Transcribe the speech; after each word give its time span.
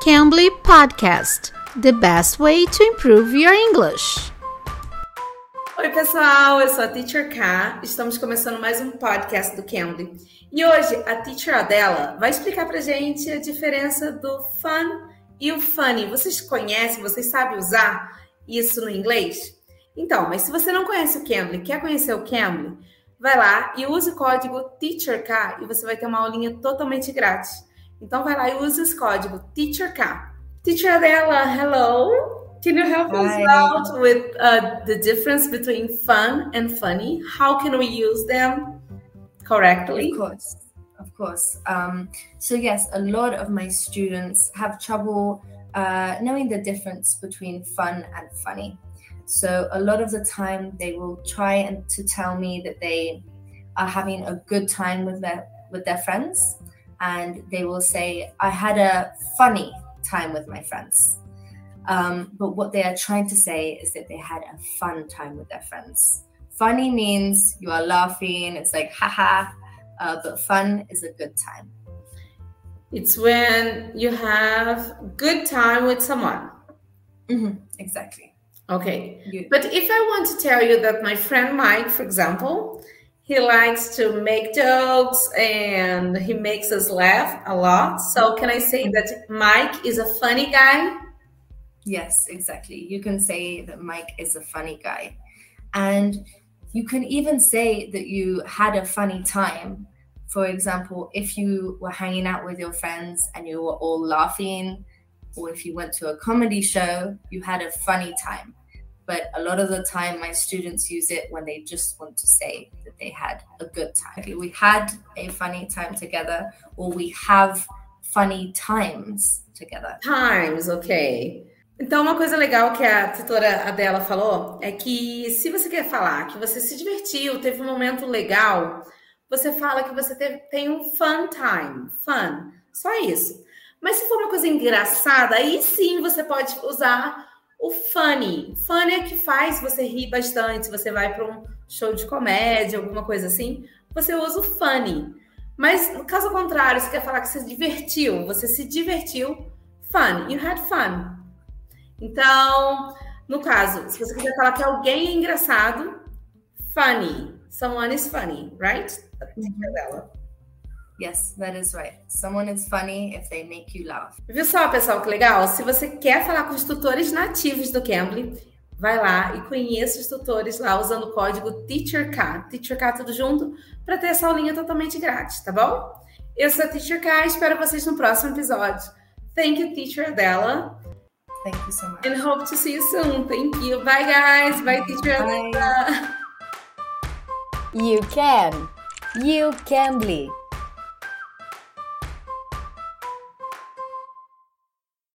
Cambly 0.00 0.50
Podcast 0.62 1.52
The 1.76 1.92
best 1.92 2.40
way 2.40 2.64
to 2.64 2.82
improve 2.84 3.34
your 3.34 3.52
English. 3.52 4.32
Oi, 5.76 5.90
pessoal, 5.90 6.58
eu 6.58 6.68
sou 6.70 6.84
a 6.84 6.88
Teacher 6.88 7.28
K. 7.28 7.80
Estamos 7.82 8.16
começando 8.16 8.58
mais 8.58 8.80
um 8.80 8.92
podcast 8.92 9.54
do 9.54 9.62
Cambly. 9.62 10.10
E 10.50 10.64
hoje 10.64 10.96
a 11.06 11.16
Teacher 11.16 11.54
Adela 11.54 12.16
vai 12.18 12.30
explicar 12.30 12.66
pra 12.66 12.80
gente 12.80 13.30
a 13.30 13.38
diferença 13.38 14.10
do 14.10 14.42
fun 14.62 15.06
e 15.38 15.52
o 15.52 15.60
funny. 15.60 16.06
Vocês 16.06 16.40
conhecem, 16.40 17.02
vocês 17.02 17.26
sabem 17.26 17.58
usar 17.58 18.22
isso 18.48 18.80
no 18.80 18.88
inglês? 18.88 19.54
Então, 19.94 20.30
mas 20.30 20.40
se 20.40 20.50
você 20.50 20.72
não 20.72 20.86
conhece 20.86 21.18
o 21.18 21.24
Cambly, 21.28 21.60
quer 21.60 21.78
conhecer 21.78 22.14
o 22.14 22.24
Cambly, 22.24 22.74
vai 23.18 23.36
lá 23.36 23.74
e 23.76 23.84
use 23.84 24.08
o 24.08 24.16
código 24.16 24.62
TEACHERK 24.80 25.62
e 25.62 25.66
você 25.66 25.84
vai 25.84 25.98
ter 25.98 26.06
uma 26.06 26.20
aulinha 26.20 26.56
totalmente 26.56 27.12
grátis. 27.12 27.68
Então 28.00 28.24
vai 28.24 28.36
lá 28.36 28.48
e 28.48 28.64
use 28.64 28.80
esse 28.80 28.96
código 28.96 29.40
TEACHERK. 29.54 30.30
Teacher 30.62 30.92
Adela, 30.92 31.44
hello. 31.44 32.10
Can 32.62 32.76
you 32.76 32.86
help 32.86 33.10
Hi. 33.12 33.42
us 33.42 33.48
out 33.48 34.00
with 34.00 34.36
uh, 34.38 34.84
the 34.84 34.98
difference 34.98 35.46
between 35.46 35.88
fun 35.88 36.50
and 36.54 36.70
funny? 36.78 37.22
How 37.38 37.58
can 37.58 37.78
we 37.78 37.86
use 37.86 38.26
them 38.26 38.80
correctly? 39.44 40.12
Of 40.12 40.18
course, 40.18 40.56
of 40.98 41.14
course. 41.14 41.58
Um, 41.66 42.10
so 42.38 42.54
yes, 42.54 42.88
a 42.92 43.00
lot 43.00 43.34
of 43.34 43.48
my 43.48 43.68
students 43.68 44.50
have 44.54 44.78
trouble 44.78 45.42
uh, 45.74 46.16
knowing 46.20 46.48
the 46.48 46.58
difference 46.58 47.14
between 47.14 47.64
fun 47.64 48.04
and 48.14 48.28
funny. 48.44 48.78
So 49.24 49.68
a 49.72 49.80
lot 49.80 50.02
of 50.02 50.10
the 50.10 50.24
time 50.24 50.76
they 50.78 50.92
will 50.92 51.16
try 51.26 51.54
and 51.54 51.88
to 51.90 52.04
tell 52.04 52.36
me 52.36 52.60
that 52.64 52.80
they 52.80 53.22
are 53.76 53.86
having 53.86 54.24
a 54.26 54.34
good 54.46 54.68
time 54.68 55.04
with 55.04 55.20
their 55.20 55.46
with 55.70 55.84
their 55.84 55.98
friends 55.98 56.56
and 57.00 57.42
they 57.50 57.64
will 57.64 57.80
say 57.80 58.32
I 58.40 58.50
had 58.50 58.78
a 58.78 59.12
funny 59.36 59.72
time 60.04 60.32
with 60.32 60.46
my 60.48 60.62
friends. 60.62 61.18
Um, 61.88 62.32
but 62.38 62.50
what 62.56 62.72
they 62.72 62.82
are 62.82 62.94
trying 62.96 63.28
to 63.30 63.36
say 63.36 63.72
is 63.82 63.92
that 63.94 64.08
they 64.08 64.18
had 64.18 64.42
a 64.42 64.58
fun 64.78 65.08
time 65.08 65.36
with 65.36 65.48
their 65.48 65.62
friends. 65.62 66.24
Funny 66.50 66.90
means 66.90 67.56
you 67.58 67.70
are 67.70 67.82
laughing, 67.82 68.56
it's 68.56 68.74
like 68.74 68.92
haha, 68.92 69.50
uh, 69.98 70.16
but 70.22 70.38
fun 70.40 70.86
is 70.90 71.02
a 71.02 71.12
good 71.12 71.34
time. 71.36 71.70
It's 72.92 73.16
when 73.16 73.92
you 73.94 74.10
have 74.10 75.16
good 75.16 75.46
time 75.46 75.86
with 75.86 76.02
someone. 76.02 76.50
Mm-hmm, 77.28 77.52
exactly. 77.78 78.34
Okay. 78.68 79.22
You. 79.30 79.46
But 79.50 79.64
if 79.66 79.90
I 79.90 80.00
want 80.10 80.26
to 80.28 80.48
tell 80.48 80.62
you 80.62 80.80
that 80.80 81.02
my 81.02 81.16
friend 81.16 81.56
Mike, 81.56 81.88
for 81.88 82.02
example, 82.02 82.84
he 83.30 83.38
likes 83.38 83.94
to 83.94 84.20
make 84.20 84.52
jokes 84.52 85.30
and 85.38 86.18
he 86.18 86.34
makes 86.34 86.72
us 86.72 86.90
laugh 86.90 87.40
a 87.46 87.54
lot. 87.54 88.00
So 88.00 88.34
can 88.34 88.50
I 88.50 88.58
say 88.58 88.88
that 88.88 89.26
Mike 89.28 89.86
is 89.86 89.98
a 89.98 90.14
funny 90.14 90.50
guy? 90.50 90.98
Yes, 91.84 92.26
exactly. 92.28 92.88
You 92.90 93.00
can 93.00 93.20
say 93.20 93.64
that 93.66 93.80
Mike 93.80 94.10
is 94.18 94.34
a 94.34 94.40
funny 94.40 94.80
guy. 94.82 95.16
And 95.74 96.26
you 96.72 96.84
can 96.84 97.04
even 97.04 97.38
say 97.38 97.88
that 97.92 98.08
you 98.08 98.42
had 98.46 98.74
a 98.74 98.84
funny 98.84 99.22
time. 99.22 99.86
For 100.26 100.46
example, 100.46 101.08
if 101.14 101.38
you 101.38 101.78
were 101.80 101.92
hanging 101.92 102.26
out 102.26 102.44
with 102.44 102.58
your 102.58 102.72
friends 102.72 103.22
and 103.36 103.46
you 103.46 103.62
were 103.62 103.76
all 103.76 104.04
laughing, 104.04 104.84
or 105.36 105.50
if 105.50 105.64
you 105.64 105.72
went 105.72 105.92
to 105.98 106.08
a 106.08 106.16
comedy 106.16 106.62
show, 106.62 107.16
you 107.30 107.42
had 107.42 107.62
a 107.62 107.70
funny 107.70 108.12
time 108.20 108.56
a 109.40 109.42
lot 109.42 109.58
of 109.58 109.70
the 109.70 109.82
time 109.82 110.20
my 110.20 110.32
students 110.32 110.90
use 110.90 111.10
it 111.10 111.28
when 111.30 111.44
they 111.44 111.60
just 111.60 111.98
want 111.98 112.16
to 112.16 112.26
say 112.26 112.70
that 112.84 112.98
they 112.98 113.10
had 113.10 113.42
a 113.60 113.64
good 113.64 113.94
time. 113.94 114.38
We 114.38 114.50
had 114.50 114.92
a 115.16 115.28
funny 115.28 115.66
time 115.66 115.94
together, 115.94 116.52
or 116.76 116.90
we 116.90 117.14
have 117.26 117.66
funny 118.02 118.52
times 118.52 119.42
together. 119.54 119.98
Times, 120.02 120.68
ok. 120.68 121.46
Então, 121.80 122.02
uma 122.02 122.14
coisa 122.14 122.36
legal 122.36 122.74
que 122.74 122.84
a 122.84 123.08
tutora 123.08 123.66
Adela 123.66 124.02
falou 124.02 124.58
é 124.60 124.70
que 124.70 125.30
se 125.30 125.50
você 125.50 125.68
quer 125.70 125.88
falar 125.88 126.26
que 126.26 126.36
você 126.36 126.60
se 126.60 126.76
divertiu, 126.76 127.40
teve 127.40 127.62
um 127.62 127.64
momento 127.64 128.04
legal, 128.04 128.82
você 129.30 129.52
fala 129.52 129.84
que 129.84 129.94
você 129.94 130.14
teve, 130.14 130.38
tem 130.50 130.68
um 130.68 130.84
fun 130.84 131.28
time, 131.28 131.88
fun, 132.04 132.52
só 132.70 132.92
isso. 133.00 133.42
Mas 133.80 133.96
se 133.96 134.08
for 134.08 134.18
uma 134.18 134.28
coisa 134.28 134.46
engraçada, 134.46 135.36
aí 135.36 135.62
sim 135.62 136.02
você 136.02 136.22
pode 136.22 136.54
usar 136.64 137.29
o 137.60 137.70
funny. 137.70 138.54
Funny 138.66 138.94
é 138.94 139.02
que 139.02 139.16
faz 139.16 139.60
você 139.60 139.86
rir 139.86 140.08
bastante. 140.08 140.70
Você 140.70 140.90
vai 140.90 141.14
para 141.14 141.24
um 141.24 141.44
show 141.68 141.94
de 141.94 142.06
comédia, 142.06 142.78
alguma 142.78 143.04
coisa 143.04 143.26
assim, 143.26 143.64
você 143.94 144.14
usa 144.14 144.40
o 144.40 144.42
funny. 144.42 145.14
Mas 145.56 145.92
no 145.92 146.04
caso 146.04 146.30
contrário, 146.30 146.80
você 146.80 146.90
quer 146.90 147.04
falar 147.04 147.20
que 147.20 147.28
você 147.28 147.40
se 147.40 147.46
divertiu, 147.46 148.26
você 148.26 148.48
se 148.48 148.64
divertiu, 148.64 149.46
fun, 149.82 150.30
you 150.30 150.40
had 150.44 150.58
fun. 150.58 151.16
Então, 152.00 152.94
no 153.28 153.40
caso, 153.40 153.90
se 153.90 153.98
você 153.98 154.14
quiser 154.14 154.34
falar 154.36 154.52
que 154.52 154.62
alguém 154.62 155.08
é 155.08 155.12
engraçado, 155.12 156.00
funny. 156.72 157.38
Someone 157.50 157.94
is 157.94 158.08
funny, 158.08 158.56
right? 158.58 158.90
Dela. 159.74 160.10
Yes, 161.00 161.32
that 161.38 161.58
is 161.58 161.72
right. 161.72 161.94
Someone 162.08 162.52
is 162.52 162.68
funny 162.68 163.14
if 163.16 163.30
they 163.30 163.42
make 163.44 163.74
you 163.74 163.86
laugh. 163.86 164.20
Viu 164.28 164.44
só, 164.44 164.68
pessoal, 164.68 165.00
que 165.00 165.08
legal? 165.08 165.48
Se 165.48 165.62
você 165.62 165.88
quer 165.88 166.26
falar 166.26 166.44
com 166.44 166.54
os 166.54 166.64
tutores 166.64 167.10
nativos 167.10 167.70
do 167.70 167.80
Cambly, 167.82 168.36
vai 168.78 168.98
lá 168.98 169.34
e 169.34 169.40
conheça 169.42 169.98
os 169.98 170.08
tutores 170.08 170.58
lá 170.58 170.78
usando 170.78 171.04
o 171.04 171.12
código 171.12 171.52
TEACHERK, 171.66 172.50
TEACHERK 172.50 172.98
tudo 172.98 173.12
junto, 173.14 173.54
para 173.86 173.96
ter 173.96 174.08
essa 174.08 174.26
aulinha 174.26 174.54
totalmente 174.54 174.98
grátis, 174.98 175.40
tá 175.40 175.50
bom? 175.50 175.90
Eu 176.36 176.50
sou 176.50 176.64
a 176.64 176.68
Teacher 176.68 177.00
K, 177.00 177.26
espero 177.26 177.56
vocês 177.56 177.84
no 177.86 177.96
próximo 177.96 178.34
episódio. 178.34 178.90
Thank 179.34 179.60
you, 179.60 179.74
Teacher 179.74 180.08
Adela. 180.08 180.78
Thank 181.44 181.56
you 181.66 181.72
so 181.72 181.88
much. 181.88 182.06
And 182.06 182.20
hope 182.20 182.46
to 182.46 182.56
see 182.56 182.74
you 182.74 182.82
soon. 182.90 183.26
Thank 183.26 183.56
you. 183.64 183.82
Bye, 183.84 184.04
guys. 184.04 184.60
Bye, 184.62 184.84
Teacher 184.86 185.18
Bye. 185.18 185.50
Adela. 185.50 186.16
You 187.72 188.00
can. 188.10 188.68
You 189.22 189.52
can. 189.64 190.30